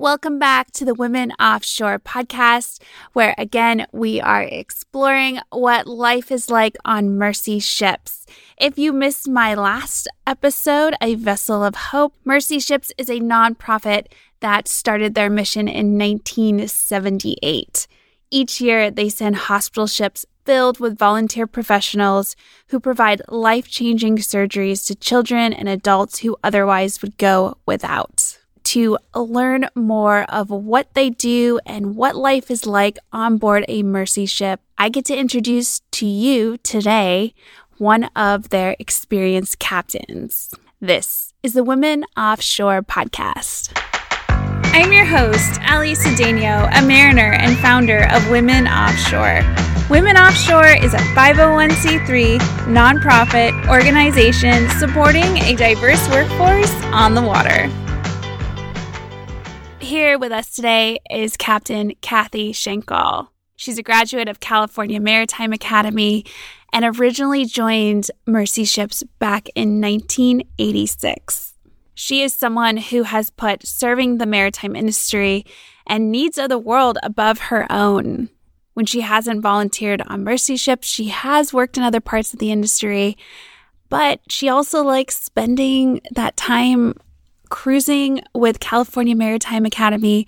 [0.00, 2.80] Welcome back to the Women Offshore podcast,
[3.12, 8.24] where again we are exploring what life is like on Mercy ships.
[8.56, 14.06] If you missed my last episode, A Vessel of Hope, Mercy Ships is a nonprofit
[14.40, 17.86] that started their mission in 1978.
[18.30, 22.36] Each year, they send hospital ships filled with volunteer professionals
[22.68, 28.19] who provide life changing surgeries to children and adults who otherwise would go without
[28.70, 33.82] to learn more of what they do and what life is like on board a
[33.82, 37.34] Mercy ship, I get to introduce to you today
[37.78, 40.54] one of their experienced captains.
[40.80, 43.72] This is the Women Offshore Podcast.
[44.72, 49.42] I'm your host, Ali Cedeno, a mariner and founder of Women Offshore.
[49.90, 57.68] Women Offshore is a 501c3 nonprofit organization supporting a diverse workforce on the water
[59.90, 63.32] here with us today is Captain Kathy Schenkel.
[63.56, 66.24] She's a graduate of California Maritime Academy
[66.72, 71.54] and originally joined Mercy Ships back in 1986.
[71.92, 75.44] She is someone who has put serving the maritime industry
[75.88, 78.28] and needs of the world above her own.
[78.74, 82.52] When she hasn't volunteered on Mercy Ships, she has worked in other parts of the
[82.52, 83.18] industry,
[83.88, 86.94] but she also likes spending that time
[87.50, 90.26] cruising with California Maritime Academy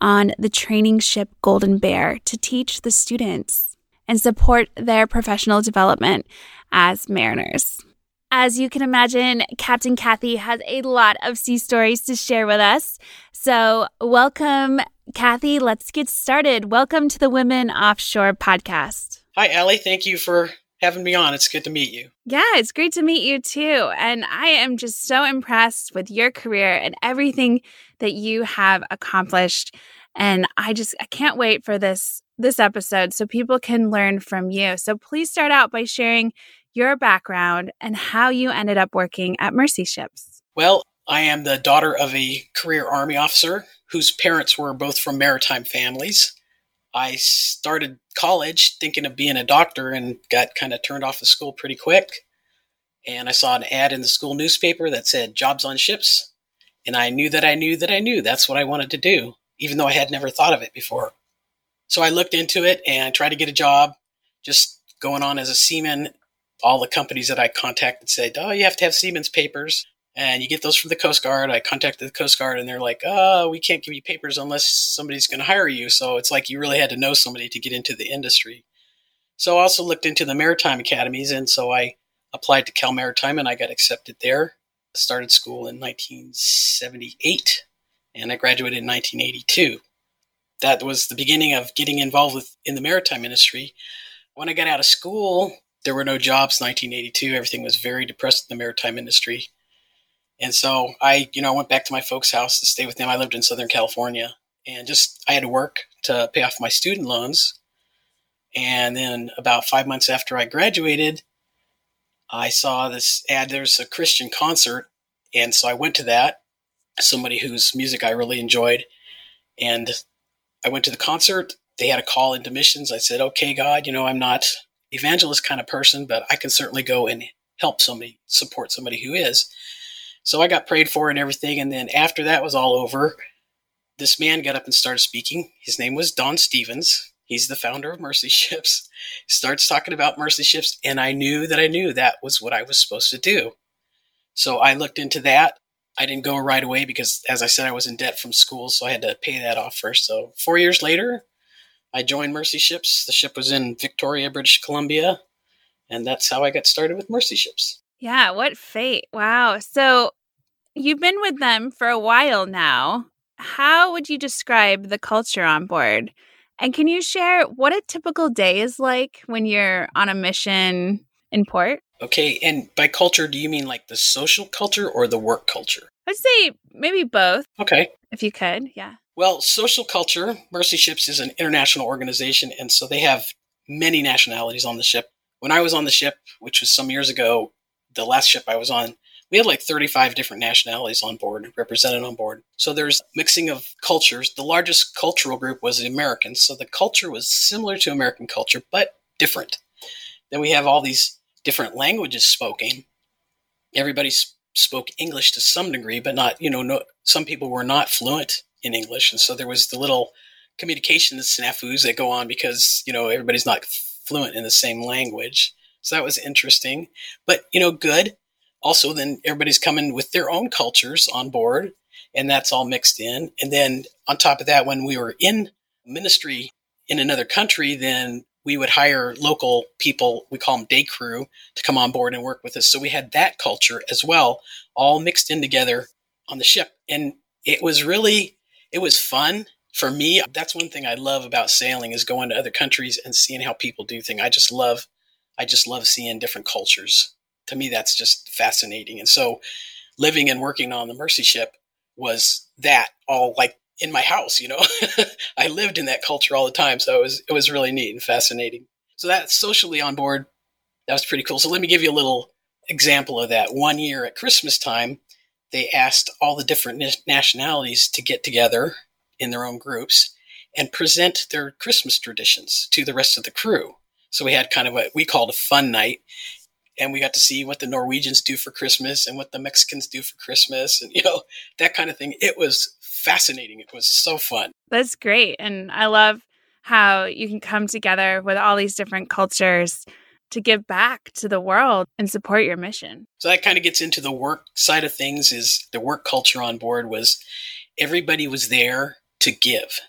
[0.00, 3.76] on the training ship Golden Bear to teach the students
[4.08, 6.26] and support their professional development
[6.72, 7.78] as mariners.
[8.32, 12.60] As you can imagine, Captain Kathy has a lot of sea stories to share with
[12.60, 12.98] us.
[13.32, 14.80] So, welcome,
[15.14, 15.58] Kathy.
[15.58, 16.70] Let's get started.
[16.70, 19.22] Welcome to the Women Offshore podcast.
[19.36, 19.76] Hi, Ali.
[19.76, 20.50] Thank you for
[20.82, 21.32] having me on.
[21.32, 22.10] It's good to meet you.
[22.26, 23.90] Yeah, it's great to meet you too.
[23.96, 27.60] And I am just so impressed with your career and everything
[28.00, 29.76] that you have accomplished.
[30.16, 34.50] And I just I can't wait for this this episode so people can learn from
[34.50, 34.76] you.
[34.76, 36.32] So please start out by sharing
[36.74, 40.42] your background and how you ended up working at Mercy Ships.
[40.56, 45.18] Well, I am the daughter of a career Army officer whose parents were both from
[45.18, 46.34] maritime families.
[46.94, 51.28] I started college thinking of being a doctor and got kind of turned off of
[51.28, 52.10] school pretty quick.
[53.06, 56.32] And I saw an ad in the school newspaper that said jobs on ships.
[56.86, 59.34] And I knew that I knew that I knew that's what I wanted to do,
[59.58, 61.12] even though I had never thought of it before.
[61.88, 63.94] So I looked into it and tried to get a job,
[64.44, 66.10] just going on as a seaman.
[66.62, 70.42] All the companies that I contacted said, Oh, you have to have seaman's papers and
[70.42, 71.50] you get those from the Coast Guard.
[71.50, 74.68] I contacted the Coast Guard, and they're like, "Oh, we can't give you papers unless
[74.70, 77.60] somebody's going to hire you." So it's like you really had to know somebody to
[77.60, 78.64] get into the industry.
[79.36, 81.96] So I also looked into the maritime academies, and so I
[82.32, 84.56] applied to Cal Maritime, and I got accepted there.
[84.94, 87.64] I started school in 1978,
[88.14, 89.80] and I graduated in 1982.
[90.60, 93.74] That was the beginning of getting involved with in the maritime industry.
[94.34, 96.60] When I got out of school, there were no jobs.
[96.60, 99.48] 1982, everything was very depressed in the maritime industry
[100.42, 102.96] and so I, you know, I went back to my folks' house to stay with
[102.96, 103.08] them.
[103.08, 104.34] I lived in Southern California
[104.66, 107.54] and just I had to work to pay off my student loans.
[108.54, 111.22] And then about five months after I graduated,
[112.28, 113.50] I saw this ad.
[113.50, 114.90] There's a Christian concert,
[115.32, 116.40] and so I went to that.
[116.98, 118.84] Somebody whose music I really enjoyed,
[119.58, 119.90] and
[120.64, 121.54] I went to the concert.
[121.78, 122.92] They had a call into missions.
[122.92, 124.44] I said, "Okay, God, you know I'm not
[124.90, 127.24] evangelist kind of person, but I can certainly go and
[127.58, 129.48] help somebody, support somebody who is."
[130.22, 131.58] So I got prayed for and everything.
[131.60, 133.16] And then after that was all over,
[133.98, 135.52] this man got up and started speaking.
[135.60, 137.12] His name was Don Stephens.
[137.24, 138.88] He's the founder of Mercy Ships.
[139.26, 142.62] Starts talking about Mercy Ships, and I knew that I knew that was what I
[142.62, 143.52] was supposed to do.
[144.34, 145.58] So I looked into that.
[145.98, 148.70] I didn't go right away because, as I said, I was in debt from school,
[148.70, 150.06] so I had to pay that off first.
[150.06, 151.24] So four years later,
[151.92, 153.04] I joined Mercy Ships.
[153.04, 155.20] The ship was in Victoria, British Columbia,
[155.90, 157.81] and that's how I got started with Mercy Ships.
[158.02, 159.04] Yeah, what fate.
[159.12, 159.60] Wow.
[159.60, 160.10] So
[160.74, 163.06] you've been with them for a while now.
[163.36, 166.12] How would you describe the culture on board?
[166.58, 171.06] And can you share what a typical day is like when you're on a mission
[171.30, 171.78] in port?
[172.02, 175.88] Okay, and by culture, do you mean like the social culture or the work culture?
[176.08, 177.46] I'd say maybe both.
[177.60, 177.86] Okay.
[178.10, 178.94] If you could, yeah.
[179.14, 183.26] Well, social culture, Mercy Ships is an international organization, and so they have
[183.68, 185.06] many nationalities on the ship.
[185.38, 187.52] When I was on the ship, which was some years ago,
[187.94, 188.96] the last ship I was on,
[189.30, 192.42] we had like 35 different nationalities on board, represented on board.
[192.56, 194.34] So there's mixing of cultures.
[194.34, 196.42] The largest cultural group was the Americans.
[196.42, 199.58] So the culture was similar to American culture, but different.
[200.30, 202.84] Then we have all these different languages spoken.
[203.74, 204.10] Everybody
[204.54, 208.42] spoke English to some degree, but not, you know, no, some people were not fluent.
[208.62, 209.12] in English.
[209.12, 210.12] And so there was the little
[210.58, 215.54] communication snafus that go on because, you know, everybody's not fluent in the same language.
[215.82, 216.88] So that was interesting,
[217.26, 218.16] but, you know, good.
[218.62, 221.72] Also, then everybody's coming with their own cultures on board,
[222.14, 223.32] and that's all mixed in.
[223.40, 225.50] And then on top of that, when we were in
[225.84, 226.52] ministry
[226.86, 231.26] in another country, then we would hire local people, we call them day crew,
[231.56, 232.66] to come on board and work with us.
[232.66, 234.40] So we had that culture as well,
[234.74, 235.86] all mixed in together
[236.28, 236.72] on the ship.
[236.88, 237.14] And
[237.44, 238.36] it was really,
[238.72, 240.22] it was fun for me.
[240.32, 243.52] That's one thing I love about sailing is going to other countries and seeing how
[243.52, 244.20] people do things.
[244.20, 244.86] I just love,
[245.38, 247.14] I just love seeing different cultures.
[247.48, 248.98] To me, that's just fascinating.
[248.98, 249.40] And so
[249.98, 251.56] living and working on the Mercy ship
[251.96, 254.60] was that all like in my house, you know.
[255.38, 257.92] I lived in that culture all the time, so it was it was really neat
[257.92, 258.66] and fascinating.
[258.96, 260.26] So that socially on board,
[260.86, 261.38] that was pretty cool.
[261.38, 262.30] So let me give you a little
[262.68, 263.52] example of that.
[263.52, 265.00] One year at Christmas time,
[265.50, 268.76] they asked all the different nationalities to get together
[269.18, 270.14] in their own groups
[270.56, 273.76] and present their Christmas traditions to the rest of the crew.
[274.12, 276.00] So we had kind of what we called a fun night,
[276.78, 279.86] and we got to see what the Norwegians do for Christmas and what the Mexicans
[279.86, 281.22] do for Christmas, and you know
[281.58, 282.14] that kind of thing.
[282.20, 283.60] It was fascinating.
[283.60, 284.52] It was so fun.
[284.70, 286.20] That's great, and I love
[286.62, 289.84] how you can come together with all these different cultures
[290.30, 293.06] to give back to the world and support your mission.
[293.18, 296.40] So that kind of gets into the work side of things is the work culture
[296.40, 297.22] on board was
[297.78, 299.80] everybody was there to give.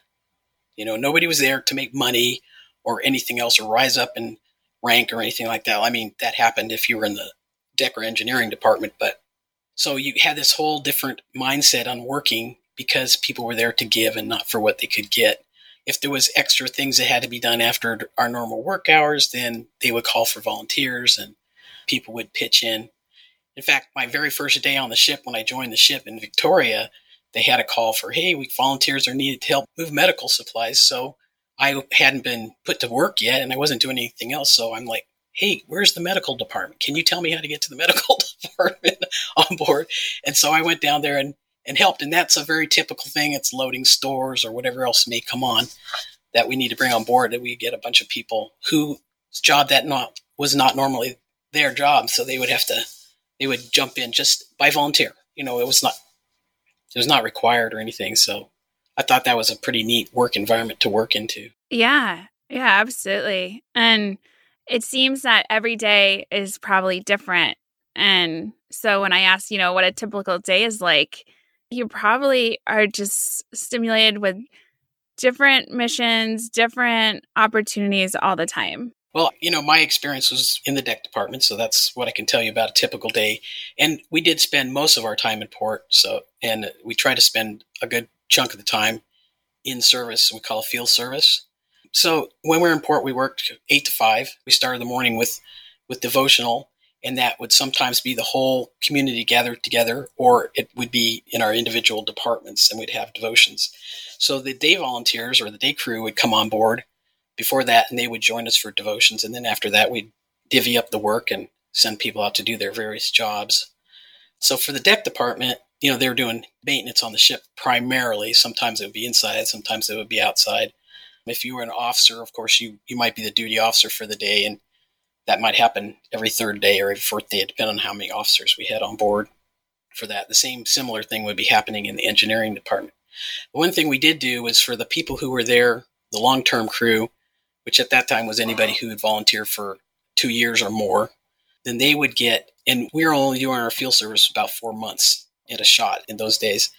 [0.76, 2.42] You know, nobody was there to make money
[2.84, 4.38] or anything else or rise up in
[4.84, 5.82] rank or anything like that.
[5.82, 7.34] I mean, that happened if you were in the
[7.78, 9.22] deck or engineering department, but
[9.76, 14.16] so you had this whole different mindset on working because people were there to give
[14.16, 15.44] and not for what they could get
[15.86, 19.32] if there was extra things that had to be done after our normal work hours,
[19.32, 21.36] then they would call for volunteers and
[21.88, 22.90] people would pitch in.
[23.56, 26.20] In fact, my very first day on the ship, when I joined the ship in
[26.20, 26.90] Victoria,
[27.34, 30.80] they had a call for, hey, we volunteers are needed to help move medical supplies.
[30.80, 31.18] So
[31.60, 34.52] I hadn't been put to work yet and I wasn't doing anything else.
[34.52, 36.82] So I'm like, hey, where's the medical department?
[36.82, 39.04] Can you tell me how to get to the medical department
[39.38, 39.88] on board?
[40.26, 41.36] And so I went down there and
[41.66, 42.02] and helped.
[42.02, 43.34] And that's a very typical thing.
[43.34, 45.66] It's loading stores or whatever else may come on
[46.34, 47.32] that we need to bring on board.
[47.32, 49.00] That we get a bunch of people whose
[49.42, 51.18] job that not was not normally
[51.54, 52.82] their job, so they would have to
[53.40, 55.14] they would jump in just by volunteer.
[55.36, 55.94] You know, it was not
[56.96, 58.16] it was not required or anything.
[58.16, 58.50] So
[58.98, 61.50] I thought that was a pretty neat work environment to work into.
[61.70, 63.64] Yeah, yeah, absolutely.
[63.74, 64.18] And
[64.68, 67.58] it seems that every day is probably different.
[67.96, 71.26] And so when I asked, you know, what a typical day is like,
[71.70, 74.38] you probably are just stimulated with
[75.18, 78.94] different missions, different opportunities all the time.
[79.14, 82.26] Well, you know, my experience was in the deck department, so that's what I can
[82.26, 83.42] tell you about a typical day.
[83.78, 87.22] And we did spend most of our time in port, so and we try to
[87.22, 89.02] spend a good chunk of the time
[89.64, 90.32] in service.
[90.34, 91.46] We call field service.
[91.92, 94.30] So when we're in port, we worked eight to five.
[94.46, 95.40] We started the morning with
[95.88, 96.72] with devotional,
[97.04, 101.42] and that would sometimes be the whole community gathered together, or it would be in
[101.42, 103.72] our individual departments, and we'd have devotions.
[104.18, 106.86] So the day volunteers or the day crew would come on board
[107.36, 110.12] before that, and they would join us for devotions, and then after that, we'd
[110.50, 113.72] divvy up the work and send people out to do their various jobs.
[114.40, 118.32] So for the deck department, you know, they were doing maintenance on the ship primarily.
[118.32, 120.72] Sometimes it would be inside, sometimes it would be outside.
[121.28, 124.08] If you were an officer, of course, you you might be the duty officer for
[124.08, 124.60] the day, and
[125.28, 128.56] that might happen every third day or every fourth day, depending on how many officers
[128.58, 129.28] we had on board
[129.94, 130.30] for that.
[130.30, 132.94] The same similar thing would be happening in the engineering department.
[133.52, 136.70] One thing we did do was for the people who were there, the long term
[136.70, 137.10] crew,
[137.66, 139.78] which at that time was anybody who would volunteer for
[140.16, 141.12] two years or more,
[141.66, 145.28] then they would get, and we were only doing our field service about four months
[145.62, 146.72] a shot in those days.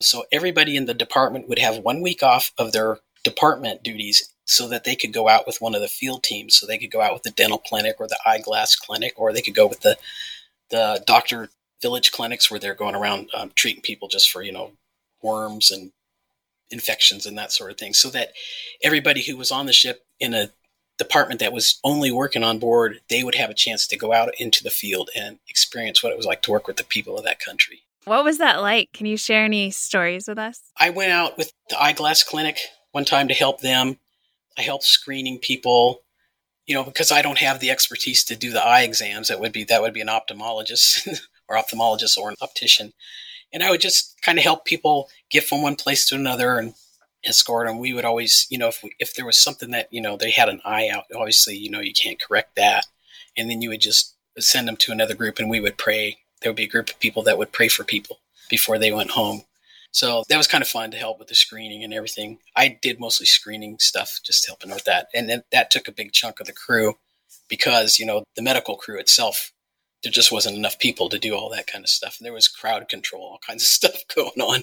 [0.00, 4.68] So everybody in the department would have one week off of their department duties so
[4.68, 6.56] that they could go out with one of the field teams.
[6.56, 9.42] So they could go out with the dental clinic or the eyeglass clinic, or they
[9.42, 9.98] could go with the
[10.70, 11.48] the doctor
[11.82, 14.72] village clinics where they're going around um, treating people just for you know
[15.22, 15.92] worms and
[16.70, 17.94] infections and that sort of thing.
[17.94, 18.32] So that
[18.82, 20.50] everybody who was on the ship in a
[20.98, 24.30] department that was only working on board, they would have a chance to go out
[24.38, 27.24] into the field and experience what it was like to work with the people of
[27.24, 27.82] that country.
[28.06, 28.92] What was that like?
[28.92, 30.60] Can you share any stories with us?
[30.78, 32.58] I went out with the eyeglass clinic
[32.92, 33.98] one time to help them
[34.58, 36.02] I helped screening people,
[36.66, 39.28] you know, because I don't have the expertise to do the eye exams.
[39.28, 42.92] That would be that would be an ophthalmologist or ophthalmologist or an optician,
[43.52, 46.74] and I would just kind of help people get from one place to another and
[47.24, 47.78] escort them.
[47.78, 50.30] We would always, you know, if we, if there was something that you know they
[50.30, 52.86] had an eye out, obviously, you know, you can't correct that,
[53.36, 56.18] and then you would just send them to another group, and we would pray.
[56.46, 59.10] There would be a group of people that would pray for people before they went
[59.10, 59.42] home.
[59.90, 62.38] So that was kind of fun to help with the screening and everything.
[62.54, 65.08] I did mostly screening stuff, just helping with that.
[65.12, 66.98] And then that took a big chunk of the crew
[67.48, 69.50] because, you know, the medical crew itself,
[70.04, 72.18] there just wasn't enough people to do all that kind of stuff.
[72.20, 74.62] And there was crowd control, all kinds of stuff going on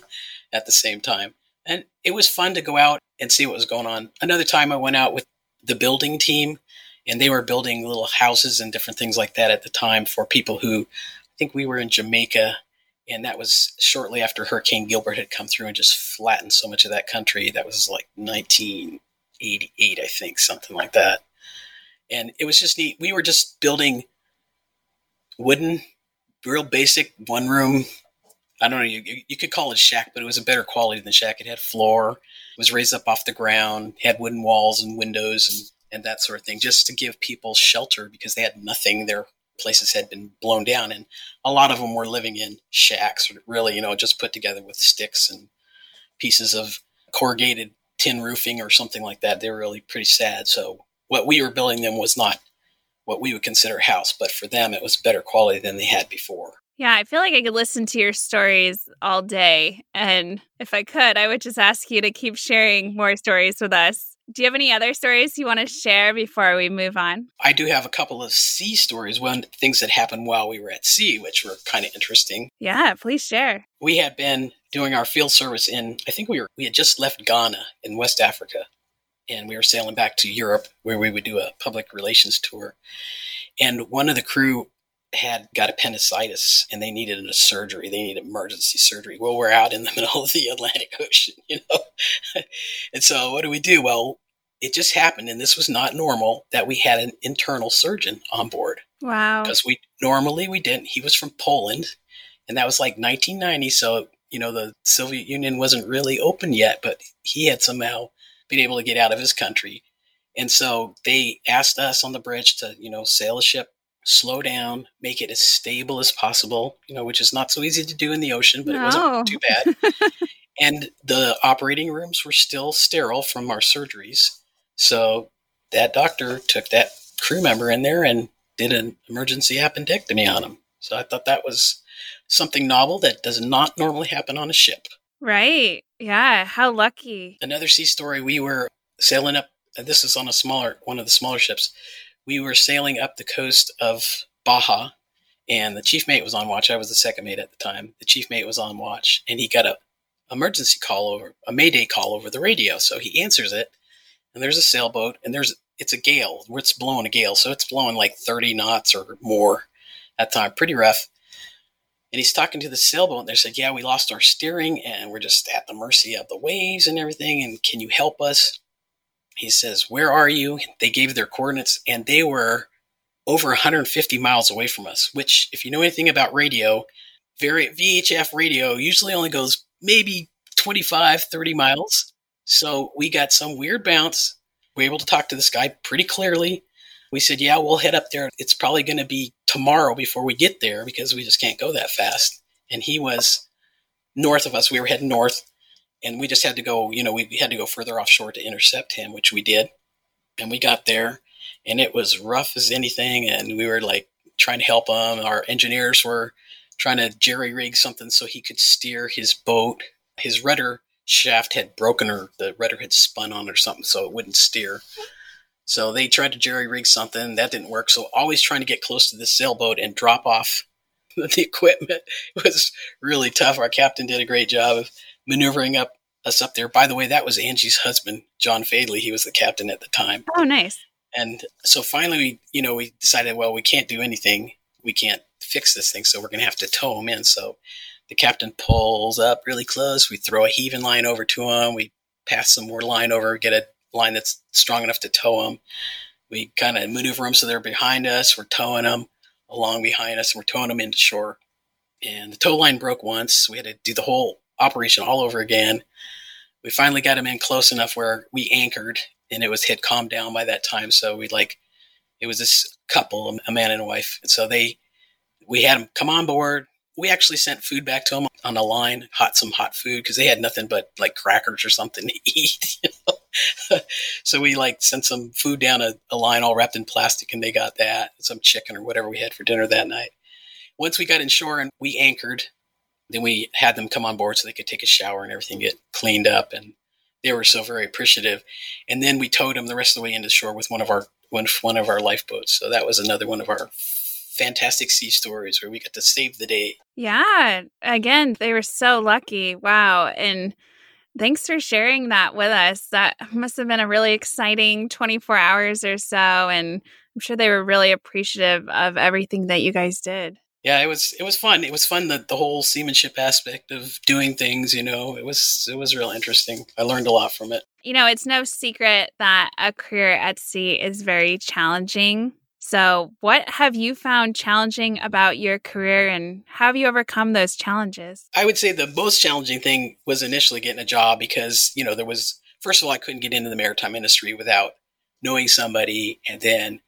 [0.53, 1.33] at the same time.
[1.65, 4.11] And it was fun to go out and see what was going on.
[4.21, 5.25] Another time I went out with
[5.61, 6.59] the building team
[7.05, 10.25] and they were building little houses and different things like that at the time for
[10.25, 10.87] people who
[11.43, 12.55] think we were in Jamaica
[13.09, 16.85] and that was shortly after Hurricane Gilbert had come through and just flattened so much
[16.85, 17.51] of that country.
[17.51, 21.19] That was like 1988, I think, something like that.
[22.09, 22.95] And it was just neat.
[23.01, 24.03] We were just building
[25.38, 25.81] wooden,
[26.45, 27.83] real basic one room.
[28.62, 30.63] I don't know, you, you could call it a shack, but it was a better
[30.63, 31.41] quality than shack.
[31.41, 32.21] It had floor,
[32.57, 35.50] was raised up off the ground, had wooden walls and windows
[35.91, 39.07] and, and that sort of thing, just to give people shelter because they had nothing.
[39.07, 39.25] Their
[39.60, 41.05] places had been blown down, and
[41.43, 44.75] a lot of them were living in shacks, really, you know, just put together with
[44.75, 45.50] sticks and
[46.19, 46.79] pieces of
[47.13, 49.39] corrugated tin roofing or something like that.
[49.39, 50.48] They were really pretty sad.
[50.48, 52.39] So what we were building them was not
[53.05, 55.86] what we would consider a house, but for them, it was better quality than they
[55.86, 56.53] had before.
[56.77, 59.83] Yeah, I feel like I could listen to your stories all day.
[59.93, 63.74] And if I could, I would just ask you to keep sharing more stories with
[63.74, 64.12] us.
[64.32, 67.27] Do you have any other stories you want to share before we move on?
[67.42, 70.72] I do have a couple of sea stories, one things that happened while we were
[70.72, 72.50] at sea, which were kind of interesting.
[72.60, 73.65] Yeah, please share.
[73.82, 77.00] We had been doing our field service in I think we were we had just
[77.00, 78.65] left Ghana in West Africa
[79.30, 82.75] and we were sailing back to Europe where we would do a public relations tour.
[83.60, 84.70] And one of the crew
[85.15, 87.89] had got appendicitis and they needed a surgery.
[87.89, 89.17] They needed emergency surgery.
[89.20, 91.79] Well, we're out in the middle of the Atlantic Ocean, you know.
[92.93, 93.82] and so what do we do?
[93.82, 94.20] Well,
[94.62, 98.48] it just happened, and this was not normal that we had an internal surgeon on
[98.48, 98.79] board.
[99.01, 99.43] Wow.
[99.43, 100.88] Because we normally we didn't.
[100.88, 101.86] He was from Poland,
[102.48, 103.70] and that was like 1990.
[103.70, 108.08] So you know the Soviet Union wasn't really open yet, but he had somehow
[108.48, 109.84] been able to get out of his country,
[110.38, 113.67] and so they asked us on the bridge to you know sail a ship
[114.03, 117.83] slow down, make it as stable as possible, you know, which is not so easy
[117.83, 118.81] to do in the ocean, but no.
[118.81, 119.93] it wasn't too bad.
[120.60, 124.29] and the operating rooms were still sterile from our surgeries.
[124.75, 125.29] So
[125.72, 126.89] that doctor took that
[127.22, 130.57] crew member in there and did an emergency appendectomy on him.
[130.79, 131.81] So I thought that was
[132.27, 134.88] something novel that does not normally happen on a ship.
[135.22, 135.83] Right.
[136.00, 136.45] Yeah.
[136.45, 137.38] How lucky.
[137.41, 138.67] Another sea story we were
[139.00, 141.72] sailing up, this is on a smaller, one of the smaller ships
[142.25, 144.89] we were sailing up the coast of Baja,
[145.50, 146.72] and the chief mate was on watch.
[146.72, 147.94] I was the second mate at the time.
[148.00, 149.77] The chief mate was on watch, and he got a
[150.32, 152.77] emergency call over a mayday call over the radio.
[152.77, 153.70] So he answers it,
[154.34, 156.46] and there's a sailboat, and there's it's a gale.
[156.50, 159.65] It's blowing a gale, so it's blowing like 30 knots or more
[160.18, 161.08] at the time, pretty rough.
[162.12, 165.12] And he's talking to the sailboat, and they said, "Yeah, we lost our steering, and
[165.12, 167.44] we're just at the mercy of the waves and everything.
[167.44, 168.60] And can you help us?"
[169.35, 170.59] He says, Where are you?
[170.79, 172.67] They gave their coordinates, and they were
[173.25, 176.83] over 150 miles away from us, which, if you know anything about radio,
[177.39, 182.13] very VHF radio usually only goes maybe 25, 30 miles.
[182.45, 184.35] So we got some weird bounce.
[184.75, 186.63] We were able to talk to this guy pretty clearly.
[187.11, 188.29] We said, Yeah, we'll head up there.
[188.37, 191.71] It's probably going to be tomorrow before we get there because we just can't go
[191.73, 192.41] that fast.
[192.71, 193.47] And he was
[194.15, 194.71] north of us.
[194.71, 195.43] We were heading north
[196.03, 198.45] and we just had to go, you know, we had to go further offshore to
[198.45, 199.69] intercept him, which we did.
[200.39, 201.22] And we got there,
[201.65, 203.29] and it was rough as anything.
[203.29, 205.25] And we were like trying to help him.
[205.25, 206.33] Our engineers were
[206.77, 209.83] trying to jerry rig something so he could steer his boat.
[210.17, 214.12] His rudder shaft had broken, or the rudder had spun on or something, so it
[214.12, 214.81] wouldn't steer.
[215.65, 217.89] So they tried to jerry rig something that didn't work.
[217.89, 220.63] So always trying to get close to the sailboat and drop off
[221.15, 222.01] the equipment
[222.43, 223.60] was really tough.
[223.60, 224.91] Our captain did a great job of
[225.27, 225.92] maneuvering up
[226.25, 226.70] us up there.
[226.70, 229.00] By the way, that was Angie's husband, John Fadley.
[229.00, 230.24] He was the captain at the time.
[230.36, 230.80] Oh, nice.
[231.15, 234.53] And so finally, we, you know, we decided, well, we can't do anything.
[234.84, 237.24] We can't fix this thing, so we're going to have to tow him in.
[237.24, 237.58] So
[238.10, 240.10] the captain pulls up really close.
[240.10, 241.75] We throw a heaving line over to him.
[241.75, 241.92] We
[242.25, 245.60] pass some more line over, get a line that's strong enough to tow him.
[246.32, 248.38] We kind of maneuver them so they're behind us.
[248.38, 249.06] We're towing them
[249.50, 251.38] along behind us, and we're towing them into shore.
[252.03, 253.48] And the tow line broke once.
[253.50, 255.84] We had to do the whole operation all over again.
[256.63, 260.08] We finally got him in close enough where we anchored and it was hit calm
[260.08, 260.91] down by that time.
[260.91, 261.58] So we like,
[262.22, 264.20] it was this couple, a man and a wife.
[264.22, 264.77] And so they,
[265.48, 266.67] we had them come on board.
[266.98, 270.15] We actually sent food back to them on a line, hot, some hot food because
[270.15, 272.77] they had nothing but like crackers or something to eat.
[272.84, 273.79] You know?
[274.24, 277.43] so we like sent some food down a, a line all wrapped in plastic and
[277.43, 280.12] they got that, some chicken or whatever we had for dinner that night.
[280.77, 282.43] Once we got in shore and we anchored,
[283.13, 285.60] then we had them come on board so they could take a shower and everything
[285.60, 286.74] get cleaned up and
[287.24, 288.43] they were so very appreciative.
[288.89, 290.89] And then we towed them the rest of the way into shore with one of
[290.89, 292.60] our one, one of our lifeboats.
[292.60, 296.38] So that was another one of our fantastic sea stories where we got to save
[296.38, 296.77] the day.
[296.96, 299.55] Yeah again they were so lucky.
[299.55, 300.08] Wow.
[300.08, 300.55] And
[301.17, 302.88] thanks for sharing that with us.
[302.91, 306.82] That must have been a really exciting 24 hours or so and
[307.15, 311.13] i'm sure they were really appreciative of everything that you guys did yeah, it was
[311.20, 311.63] it was fun.
[311.63, 314.74] It was fun the the whole seamanship aspect of doing things.
[314.74, 316.65] You know, it was it was real interesting.
[316.77, 317.63] I learned a lot from it.
[317.84, 322.32] You know, it's no secret that a career at sea is very challenging.
[322.60, 327.58] So, what have you found challenging about your career and how have you overcome those
[327.58, 328.29] challenges?
[328.34, 331.93] I would say the most challenging thing was initially getting a job because, you know,
[331.93, 334.72] there was, first of all, I couldn't get into the maritime industry without
[335.22, 336.22] knowing somebody.
[336.29, 336.79] And then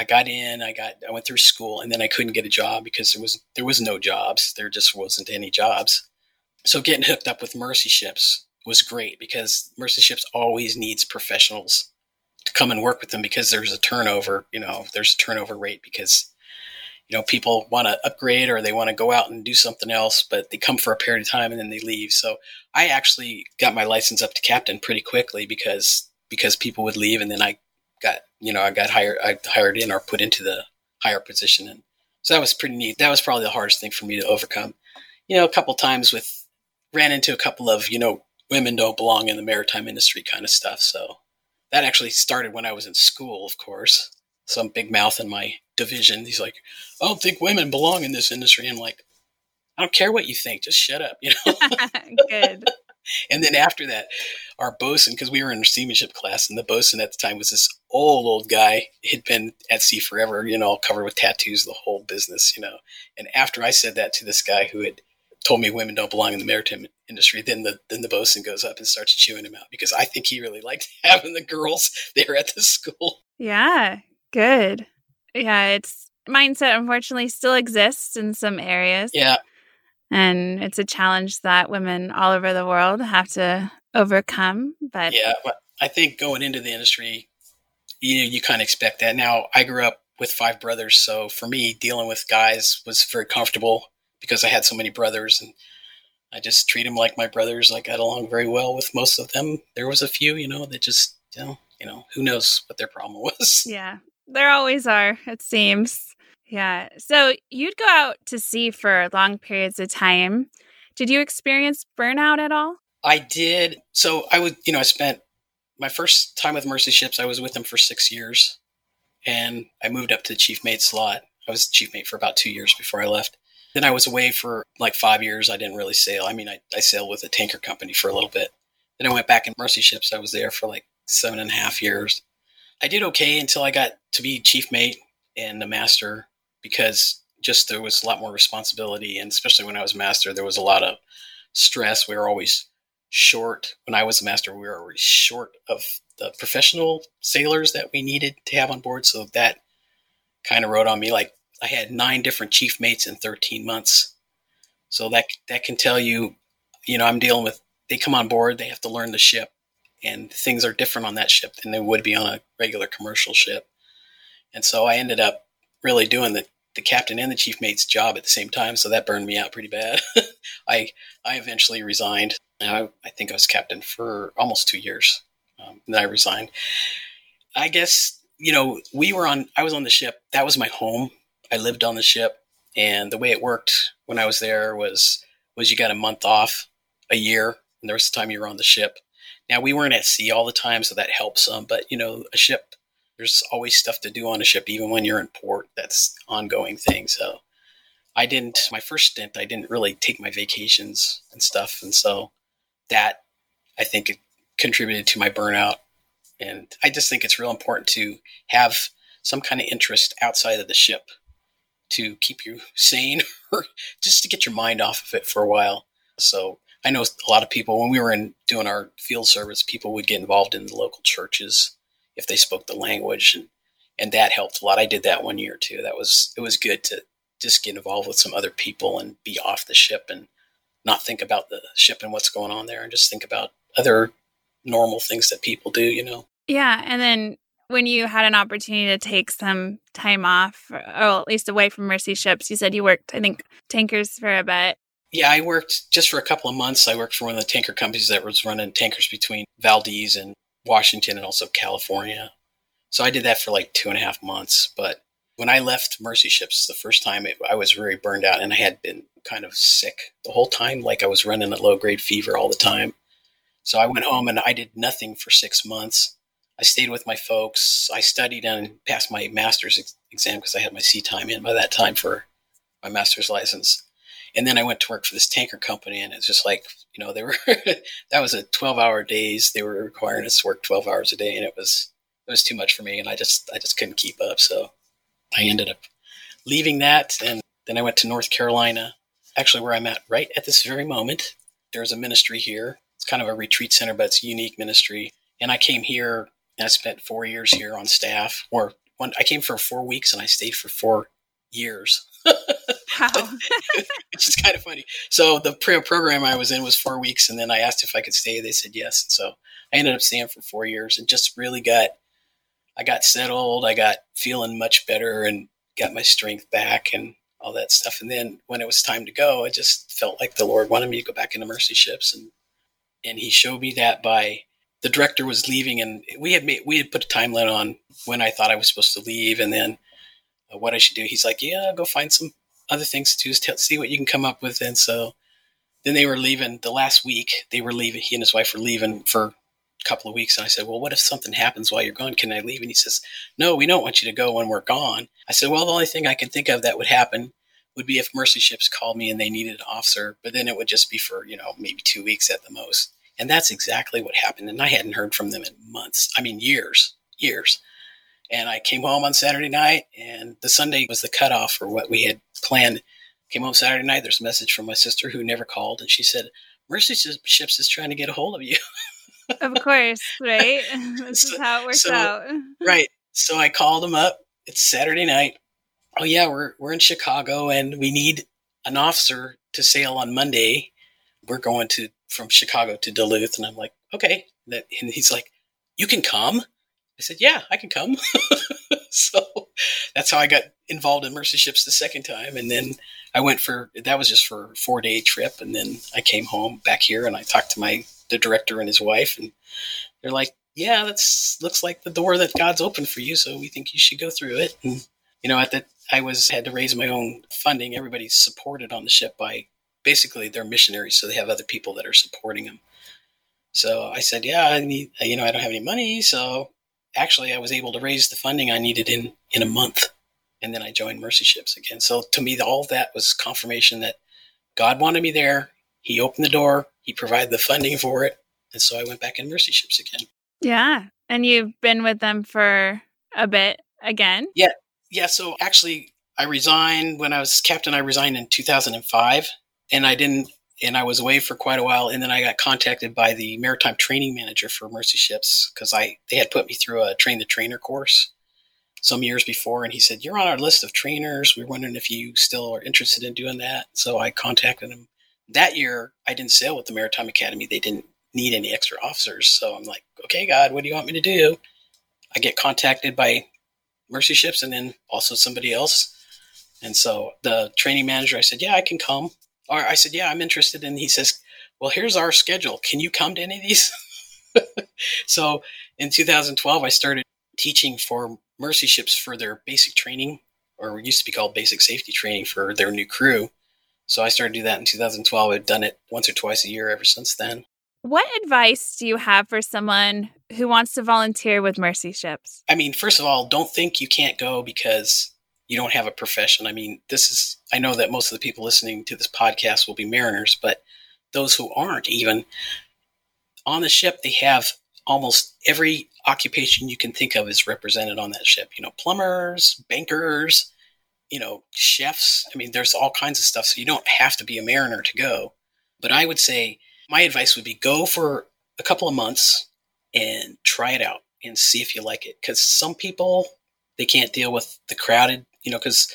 [0.00, 2.48] I got in, I got, I went through school and then I couldn't get a
[2.48, 4.54] job because there was, there was no jobs.
[4.56, 6.08] There just wasn't any jobs.
[6.64, 11.90] So getting hooked up with Mercy Ships was great because Mercy Ships always needs professionals
[12.46, 15.54] to come and work with them because there's a turnover, you know, there's a turnover
[15.54, 16.32] rate because,
[17.10, 19.90] you know, people want to upgrade or they want to go out and do something
[19.90, 22.10] else, but they come for a period of time and then they leave.
[22.10, 22.36] So
[22.74, 27.20] I actually got my license up to captain pretty quickly because, because people would leave
[27.20, 27.58] and then I
[28.02, 30.64] got you know I got hired I hired in or put into the
[31.02, 31.82] higher position, and
[32.22, 32.98] so that was pretty neat.
[32.98, 34.74] That was probably the hardest thing for me to overcome.
[35.28, 36.46] You know, a couple times with
[36.92, 40.44] ran into a couple of you know women don't belong in the maritime industry kind
[40.44, 40.80] of stuff.
[40.80, 41.18] So
[41.72, 44.10] that actually started when I was in school, of course.
[44.46, 46.56] Some big mouth in my division, he's like,
[47.00, 49.04] "I don't think women belong in this industry." I'm like,
[49.78, 51.54] "I don't care what you think, just shut up," you know.
[52.28, 52.68] Good.
[53.30, 54.06] and then after that,
[54.58, 57.50] our bosun, because we were in seamanship class, and the bosun at the time was
[57.50, 58.84] this old, old guy.
[59.00, 62.76] He'd been at sea forever, you know, covered with tattoos, the whole business, you know.
[63.18, 65.00] And after I said that to this guy who had
[65.46, 68.64] told me women don't belong in the maritime industry, then the then the bosun goes
[68.64, 71.90] up and starts chewing him out because I think he really liked having the girls
[72.14, 73.20] there at the school.
[73.38, 74.00] Yeah,
[74.32, 74.86] good.
[75.34, 79.10] Yeah, it's mindset unfortunately still exists in some areas.
[79.14, 79.36] Yeah.
[80.10, 84.74] And it's a challenge that women all over the world have to overcome.
[84.80, 85.34] But yeah,
[85.80, 87.28] I think going into the industry,
[88.00, 89.16] you know, you kind of expect that.
[89.16, 93.24] Now, I grew up with five brothers, so for me, dealing with guys was very
[93.24, 93.84] comfortable
[94.20, 95.54] because I had so many brothers, and
[96.32, 97.72] I just treat them like my brothers.
[97.72, 99.58] I got along very well with most of them.
[99.76, 102.76] There was a few, you know, that just you know, you know, who knows what
[102.76, 103.64] their problem was.
[103.66, 105.18] Yeah, there always are.
[105.26, 106.14] It seems.
[106.50, 106.88] Yeah.
[106.98, 110.50] So you'd go out to sea for long periods of time.
[110.96, 112.76] Did you experience burnout at all?
[113.04, 113.78] I did.
[113.92, 115.20] So I would, you know, I spent
[115.78, 117.20] my first time with Mercy Ships.
[117.20, 118.58] I was with them for six years,
[119.24, 121.22] and I moved up to the chief mate slot.
[121.48, 123.38] I was chief mate for about two years before I left.
[123.72, 125.48] Then I was away for like five years.
[125.48, 126.24] I didn't really sail.
[126.26, 128.50] I mean, I, I sailed with a tanker company for a little bit.
[128.98, 130.12] Then I went back in Mercy Ships.
[130.12, 132.20] I was there for like seven and a half years.
[132.82, 134.98] I did okay until I got to be chief mate
[135.36, 136.26] and the master
[136.62, 139.18] because just there was a lot more responsibility.
[139.18, 140.96] And especially when I was master, there was a lot of
[141.52, 142.06] stress.
[142.06, 142.66] We were always
[143.08, 143.74] short.
[143.86, 145.82] When I was master, we were already short of
[146.18, 149.06] the professional sailors that we needed to have on board.
[149.06, 149.58] So that
[150.44, 151.12] kind of wrote on me.
[151.12, 154.14] Like I had nine different chief mates in 13 months.
[154.88, 156.36] So that that can tell you,
[156.86, 157.60] you know, I'm dealing with.
[157.88, 159.48] They come on board, they have to learn the ship,
[160.04, 163.34] and things are different on that ship than they would be on a regular commercial
[163.34, 163.66] ship.
[164.54, 165.46] And so I ended up
[165.82, 168.88] really doing the the captain and the chief mate's job at the same time, so
[168.88, 170.00] that burned me out pretty bad.
[170.68, 170.90] I
[171.24, 172.34] I eventually resigned.
[172.60, 175.22] I, I, think I was captain for almost two years.
[175.58, 176.50] Um, then I resigned.
[177.56, 179.48] I guess you know we were on.
[179.56, 180.20] I was on the ship.
[180.32, 181.10] That was my home.
[181.52, 182.36] I lived on the ship,
[182.76, 185.24] and the way it worked when I was there was
[185.56, 186.68] was you got a month off
[187.10, 188.98] a year, and the rest of the time you were on the ship.
[189.48, 191.64] Now we weren't at sea all the time, so that helps some.
[191.64, 192.74] But you know, a ship
[193.20, 195.68] there's always stuff to do on a ship, even when you're in port.
[195.76, 197.06] That's ongoing thing.
[197.06, 197.40] So
[198.16, 199.36] I didn't my first stint.
[199.36, 202.30] I didn't really take my vacations and stuff, and so
[202.88, 203.16] that
[203.78, 204.16] I think it
[204.58, 205.76] contributed to my burnout.
[206.40, 208.16] And I just think it's real important to
[208.48, 208.88] have
[209.22, 211.10] some kind of interest outside of the ship
[211.90, 213.20] to keep you sane
[213.52, 213.66] or
[214.02, 215.84] just to get your mind off of it for a while.
[216.18, 219.62] So I know a lot of people when we were in doing our field service,
[219.62, 221.76] people would get involved in the local churches
[222.20, 223.48] if they spoke the language and
[223.98, 224.78] and that helped a lot.
[224.78, 225.82] I did that one year too.
[225.82, 227.02] That was it was good to
[227.40, 230.28] just get involved with some other people and be off the ship and
[230.84, 234.12] not think about the ship and what's going on there and just think about other
[234.64, 236.26] normal things that people do, you know.
[236.46, 237.36] Yeah, and then
[237.68, 241.86] when you had an opportunity to take some time off or at least away from
[241.86, 244.76] mercy ships, you said you worked I think tankers for a bit.
[245.12, 246.86] Yeah, I worked just for a couple of months.
[246.86, 250.34] I worked for one of the tanker companies that was running tankers between Valdez and
[250.66, 252.32] Washington and also California.
[252.90, 254.72] So I did that for like two and a half months.
[254.76, 255.04] But
[255.36, 258.52] when I left Mercy Ships the first time, it, I was very burned out and
[258.52, 260.80] I had been kind of sick the whole time.
[260.80, 262.94] Like I was running a low grade fever all the time.
[263.62, 266.16] So I went home and I did nothing for six months.
[266.58, 267.88] I stayed with my folks.
[267.92, 271.42] I studied and passed my master's ex- exam because I had my sea time in
[271.42, 272.26] by that time for
[272.82, 273.82] my master's license.
[274.36, 276.64] And then I went to work for this tanker company, and it's just like
[276.94, 279.52] you know they were that was a twelve hour days.
[279.52, 281.92] They were requiring us to work twelve hours a day, and it was
[282.26, 284.40] it was too much for me, and I just I just couldn't keep up.
[284.40, 284.72] So
[285.36, 285.78] I ended up
[286.46, 288.94] leaving that, and then I went to North Carolina,
[289.36, 291.34] actually where I'm at right at this very moment.
[291.72, 292.80] There's a ministry here.
[292.96, 295.12] It's kind of a retreat center, but it's unique ministry.
[295.40, 299.22] And I came here and I spent four years here on staff, or one, I
[299.22, 301.08] came for four weeks and I stayed for four
[301.50, 302.06] years.
[302.98, 303.10] Wow.
[304.12, 304.84] Which is kind of funny.
[305.10, 307.94] So the pre program I was in was four weeks, and then I asked if
[307.94, 308.40] I could stay.
[308.40, 309.04] They said yes.
[309.04, 309.32] And so
[309.72, 311.90] I ended up staying for four years and just really got,
[312.76, 313.64] I got settled.
[313.64, 315.48] I got feeling much better and
[315.78, 317.98] got my strength back and all that stuff.
[318.00, 320.90] And then when it was time to go, I just felt like the Lord wanted
[320.90, 322.30] me to go back into mercy ships, and
[323.04, 324.42] and He showed me that by
[324.82, 327.76] the director was leaving, and we had made we had put a timeline on
[328.06, 329.78] when I thought I was supposed to leave, and then
[330.52, 331.04] uh, what I should do.
[331.04, 332.32] He's like, "Yeah, go find some
[332.70, 333.30] other things to do.
[333.30, 335.14] is See what you can come up with." And so
[335.84, 337.46] then they were leaving the last week.
[337.50, 338.02] They were leaving.
[338.02, 340.80] He and his wife were leaving for a couple of weeks, and I said, "Well,
[340.80, 342.14] what if something happens while you're gone?
[342.14, 343.00] Can I leave?" And he says,
[343.38, 345.86] "No, we don't want you to go when we're gone." I said, "Well, the only
[345.86, 347.32] thing I can think of that would happen."
[347.76, 350.56] Would be if Mercy Ships called me and they needed an officer, but then it
[350.56, 352.92] would just be for, you know, maybe two weeks at the most.
[353.16, 354.50] And that's exactly what happened.
[354.50, 356.10] And I hadn't heard from them in months.
[356.18, 357.60] I mean, years, years.
[358.28, 361.88] And I came home on Saturday night, and the Sunday was the cutoff for what
[361.88, 362.82] we had planned.
[363.30, 364.02] Came home Saturday night.
[364.02, 366.30] There's a message from my sister who never called, and she said,
[366.68, 368.56] "Mercy Ships is trying to get a hold of you."
[369.40, 370.62] of course, right?
[370.98, 372.22] this so, is how it works so, out.
[372.66, 372.88] right.
[373.12, 374.18] So I called them up.
[374.46, 375.36] It's Saturday night
[375.98, 378.26] oh yeah, we're we're in Chicago and we need
[378.64, 380.72] an officer to sail on Monday.
[381.26, 384.26] We're going to from Chicago to Duluth, and I'm like, okay.
[384.46, 385.30] That and he's like,
[385.76, 386.42] you can come.
[387.00, 387.96] I said, yeah, I can come.
[388.90, 389.22] so
[389.94, 392.74] that's how I got involved in Mercy Ships the second time, and then
[393.14, 396.26] I went for that was just for a four day trip, and then I came
[396.26, 399.32] home back here and I talked to my the director and his wife, and
[400.02, 403.48] they're like, yeah, that's looks like the door that God's opened for you, so we
[403.48, 404.58] think you should go through it.
[404.62, 404.86] And
[405.22, 407.74] you know, at that I was had to raise my own funding.
[407.74, 409.46] Everybody's supported on the ship by
[409.84, 412.60] basically they're missionaries, so they have other people that are supporting them.
[413.52, 416.02] So I said, yeah, I need, you know, I don't have any money.
[416.02, 416.50] So
[416.96, 419.88] actually, I was able to raise the funding I needed in in a month,
[420.42, 421.80] and then I joined Mercy Ships again.
[421.80, 423.96] So to me, all that was confirmation that
[424.56, 425.50] God wanted me there.
[425.82, 426.66] He opened the door.
[426.82, 428.16] He provided the funding for it,
[428.52, 430.06] and so I went back in Mercy Ships again.
[430.40, 432.82] Yeah, and you've been with them for
[433.14, 434.26] a bit again.
[434.34, 434.52] Yeah,
[434.90, 437.74] yeah, so actually, I resigned when I was captain.
[437.74, 439.28] I resigned in 2005,
[439.72, 440.28] and I didn't,
[440.62, 441.88] and I was away for quite a while.
[441.88, 445.98] And then I got contacted by the maritime training manager for Mercy Ships because I
[446.10, 448.12] they had put me through a train the trainer course
[448.82, 451.34] some years before, and he said, "You're on our list of trainers.
[451.36, 454.88] We're wondering if you still are interested in doing that." So I contacted him.
[455.28, 457.46] That year, I didn't sail with the Maritime Academy.
[457.46, 460.86] They didn't need any extra officers, so I'm like, "Okay, God, what do you want
[460.86, 461.38] me to do?"
[462.14, 463.26] I get contacted by
[463.88, 465.94] Mercy Ships and then also somebody else.
[466.62, 469.10] And so the training manager, I said, Yeah, I can come.
[469.50, 470.64] Or I said, Yeah, I'm interested.
[470.64, 471.18] And he says,
[471.60, 472.60] Well, here's our schedule.
[472.62, 473.70] Can you come to any of these?
[475.06, 475.42] so
[475.78, 477.04] in 2012, I started
[477.36, 480.20] teaching for Mercy Ships for their basic training,
[480.56, 483.30] or used to be called basic safety training for their new crew.
[483.86, 485.32] So I started to do that in 2012.
[485.32, 487.44] I've done it once or twice a year ever since then.
[487.82, 492.44] What advice do you have for someone who wants to volunteer with Mercy Ships?
[492.48, 495.12] I mean, first of all, don't think you can't go because
[495.50, 496.46] you don't have a profession.
[496.46, 499.66] I mean, this is, I know that most of the people listening to this podcast
[499.66, 500.62] will be mariners, but
[501.12, 502.24] those who aren't even
[503.44, 504.52] on the ship, they have
[504.86, 508.50] almost every occupation you can think of is represented on that ship.
[508.56, 510.52] You know, plumbers, bankers,
[511.10, 512.24] you know, chefs.
[512.32, 513.46] I mean, there's all kinds of stuff.
[513.46, 515.32] So you don't have to be a mariner to go.
[515.80, 518.28] But I would say, my advice would be go for
[518.60, 519.48] a couple of months
[519.92, 522.18] and try it out and see if you like it.
[522.20, 523.26] Because some people
[523.78, 525.58] they can't deal with the crowded, you know.
[525.58, 525.92] Because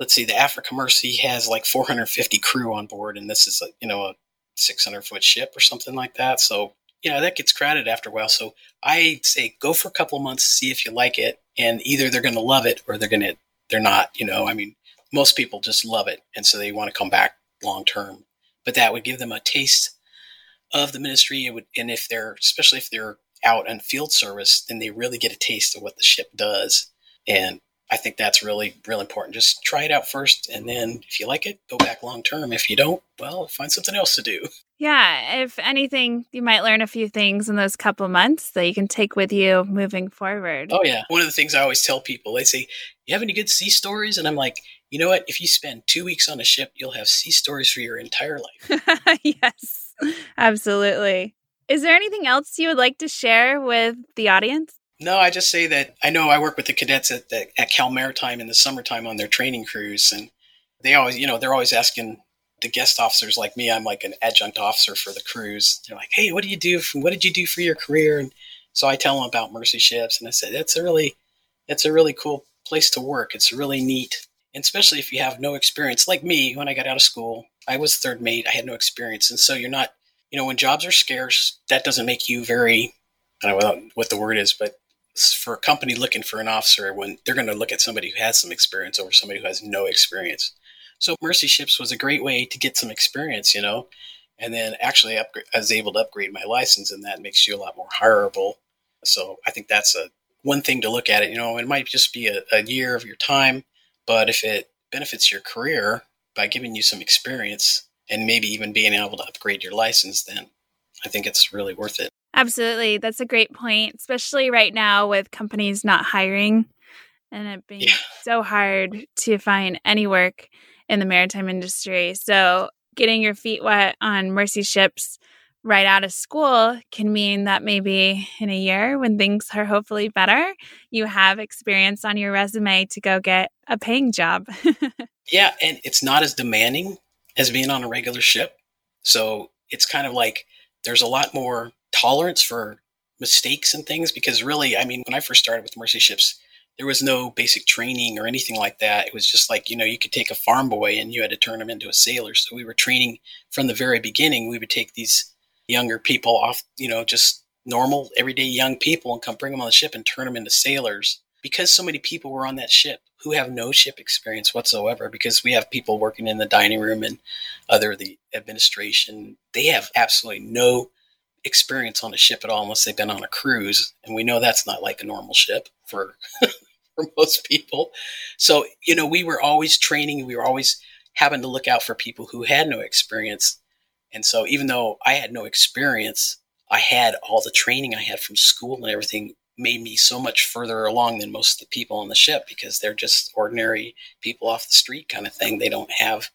[0.00, 3.68] let's see, the Africa Mercy has like 450 crew on board, and this is a
[3.80, 4.14] you know a
[4.56, 6.40] 600 foot ship or something like that.
[6.40, 8.28] So you know that gets crowded after a while.
[8.28, 12.10] So I say go for a couple months, see if you like it, and either
[12.10, 13.36] they're going to love it or they're going to
[13.70, 14.10] they're not.
[14.14, 14.74] You know, I mean,
[15.12, 18.24] most people just love it, and so they want to come back long term.
[18.64, 19.90] But that would give them a taste
[20.72, 21.46] of the ministry.
[21.46, 25.18] It Would, and if they're, especially if they're out on field service, then they really
[25.18, 26.90] get a taste of what the ship does.
[27.26, 29.34] And I think that's really, really important.
[29.34, 30.48] Just try it out first.
[30.48, 32.52] And then if you like it, go back long term.
[32.52, 34.48] If you don't, well, find something else to do.
[34.78, 35.42] Yeah.
[35.42, 38.88] If anything, you might learn a few things in those couple months that you can
[38.88, 40.72] take with you moving forward.
[40.72, 41.02] Oh, yeah.
[41.08, 42.66] One of the things I always tell people, they say,
[43.06, 44.18] You have any good sea stories?
[44.18, 45.24] And I'm like, You know what?
[45.28, 48.38] If you spend two weeks on a ship, you'll have sea stories for your entire
[48.40, 49.20] life.
[49.22, 49.92] yes,
[50.36, 51.34] absolutely.
[51.68, 54.74] Is there anything else you would like to share with the audience?
[55.00, 57.70] No, I just say that I know I work with the cadets at, the, at
[57.70, 60.30] Cal Maritime in the summertime on their training cruise, and
[60.82, 62.18] they always, you know, they're always asking
[62.62, 63.70] the guest officers like me.
[63.70, 65.80] I'm like an adjunct officer for the cruise.
[65.86, 66.80] They're like, "Hey, what do you do?
[66.80, 68.32] For, what did you do for your career?" And
[68.72, 71.16] so I tell them about Mercy Ships, and I said, "That's a really,
[71.68, 73.34] that's a really cool place to work.
[73.34, 76.08] It's really neat, and especially if you have no experience.
[76.08, 78.46] Like me, when I got out of school, I was third mate.
[78.48, 79.92] I had no experience, and so you're not,
[80.34, 82.92] you know, when jobs are scarce, that doesn't make you very,
[83.44, 84.80] I don't know what the word is, but
[85.38, 88.20] for a company looking for an officer when they're going to look at somebody who
[88.20, 90.50] has some experience over somebody who has no experience.
[90.98, 93.86] So Mercy Ships was a great way to get some experience, you know,
[94.36, 97.62] and then actually I was able to upgrade my license, and that makes you a
[97.62, 98.54] lot more hireable.
[99.04, 100.08] So I think that's a
[100.42, 101.30] one thing to look at it.
[101.30, 103.62] You know, it might just be a, a year of your time,
[104.04, 106.02] but if it benefits your career
[106.34, 110.46] by giving you some experience and maybe even being able to upgrade your license, then
[111.04, 112.10] I think it's really worth it.
[112.34, 112.98] Absolutely.
[112.98, 116.66] That's a great point, especially right now with companies not hiring
[117.30, 117.94] and it being yeah.
[118.22, 120.48] so hard to find any work
[120.88, 122.14] in the maritime industry.
[122.14, 125.18] So, getting your feet wet on Mercy ships
[125.64, 130.08] right out of school can mean that maybe in a year when things are hopefully
[130.08, 130.54] better,
[130.90, 134.46] you have experience on your resume to go get a paying job.
[135.32, 136.98] yeah, and it's not as demanding
[137.36, 138.56] as being on a regular ship.
[139.02, 140.46] So, it's kind of like
[140.84, 142.78] there's a lot more tolerance for
[143.20, 146.38] mistakes and things because really, I mean, when I first started with Mercy Ships,
[146.78, 149.06] there was no basic training or anything like that.
[149.06, 151.30] It was just like, you know, you could take a farm boy and you had
[151.30, 152.34] to turn him into a sailor.
[152.34, 153.18] So we were training
[153.50, 154.48] from the very beginning.
[154.48, 155.32] We would take these
[155.68, 159.68] younger people off, you know, just normal, everyday young people and come bring them on
[159.68, 163.00] the ship and turn them into sailors because so many people were on that ship
[163.22, 167.02] who have no ship experience whatsoever because we have people working in the dining room
[167.02, 167.18] and
[167.68, 170.90] other the administration they have absolutely no
[171.44, 174.40] experience on a ship at all unless they've been on a cruise, and we know
[174.40, 176.16] that's not like a normal ship for
[176.94, 177.90] for most people.
[178.38, 180.26] So you know, we were always training.
[180.26, 180.80] We were always
[181.12, 183.60] having to look out for people who had no experience.
[184.12, 186.38] And so, even though I had no experience,
[186.70, 190.46] I had all the training I had from school and everything made me so much
[190.46, 194.48] further along than most of the people on the ship because they're just ordinary people
[194.48, 195.58] off the street kind of thing.
[195.58, 196.30] They don't have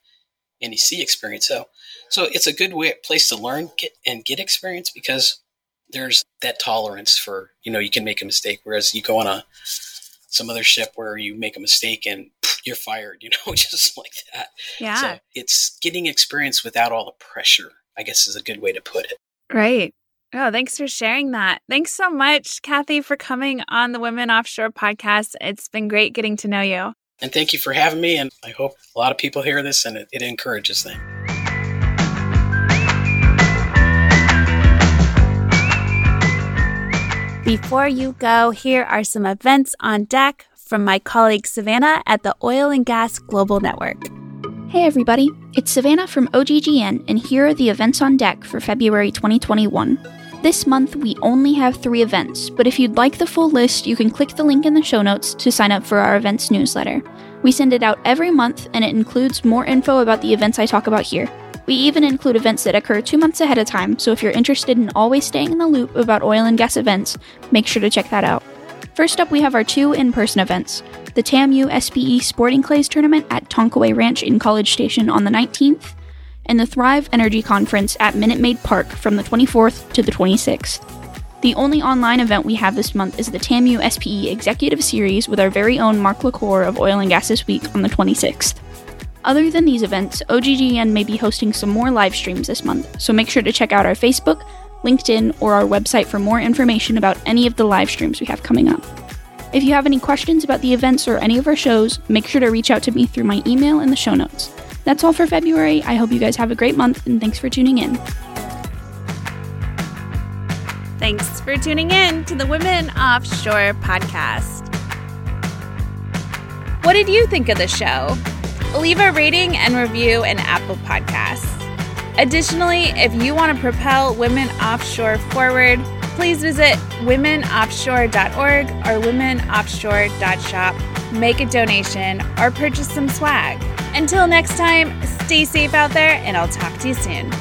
[0.61, 1.47] any sea experience.
[1.47, 1.67] So,
[2.09, 5.39] so it's a good way, place to learn get, and get experience because
[5.91, 8.59] there's that tolerance for you know you can make a mistake.
[8.63, 9.45] Whereas you go on a
[10.29, 12.29] some other ship where you make a mistake and
[12.63, 14.49] you're fired, you know, just like that.
[14.79, 15.01] Yeah.
[15.01, 17.71] So it's getting experience without all the pressure.
[17.97, 19.17] I guess is a good way to put it.
[19.51, 19.93] Right.
[20.31, 21.63] Oh, thanks for sharing that.
[21.67, 25.33] Thanks so much, Kathy, for coming on the Women Offshore podcast.
[25.41, 26.93] It's been great getting to know you.
[27.19, 28.15] And thank you for having me.
[28.15, 30.99] And I hope a lot of people hear this and it, it encourages them.
[37.43, 42.35] Before you go, here are some events on deck from my colleague Savannah at the
[42.43, 43.97] Oil and Gas Global Network.
[44.69, 49.11] Hey everybody, it's Savannah from OGGN, and here are the events on deck for February
[49.11, 50.18] 2021.
[50.41, 53.97] This month, we only have three events, but if you'd like the full list, you
[53.97, 57.03] can click the link in the show notes to sign up for our events newsletter.
[57.43, 60.65] We send it out every month, and it includes more info about the events I
[60.65, 61.29] talk about here.
[61.65, 64.77] We even include events that occur two months ahead of time, so if you're interested
[64.77, 67.17] in always staying in the loop about oil and gas events,
[67.51, 68.41] make sure to check that out.
[68.95, 70.83] First up, we have our two in person events
[71.15, 75.95] the TAMU SPE Sporting Clays Tournament at Tonkaway Ranch in College Station on the 19th,
[76.45, 80.81] and the Thrive Energy Conference at Minute Maid Park from the 24th to the 26th.
[81.41, 85.39] The only online event we have this month is the TAMU SPE Executive Series with
[85.39, 88.55] our very own Mark LaCour of Oil and Gas This Week on the 26th.
[89.23, 93.13] Other than these events, OGGN may be hosting some more live streams this month, so
[93.13, 94.43] make sure to check out our Facebook,
[94.83, 98.43] LinkedIn, or our website for more information about any of the live streams we have
[98.43, 98.83] coming up.
[99.51, 102.39] If you have any questions about the events or any of our shows, make sure
[102.39, 104.53] to reach out to me through my email in the show notes.
[104.89, 105.83] That's all for February.
[105.83, 107.95] I hope you guys have a great month and thanks for tuning in.
[110.97, 114.65] Thanks for tuning in to the Women Offshore podcast.
[116.83, 118.17] What did you think of the show?
[118.79, 121.45] leave a rating and review in Apple Podcasts.
[122.17, 125.79] Additionally, if you want to propel women offshore forward,
[126.15, 126.73] please visit
[127.03, 133.63] womenoffshore.org or womenoffshore.shop, make a donation, or purchase some swag.
[133.95, 137.31] Until next time, stay safe out there, and I'll talk to you soon.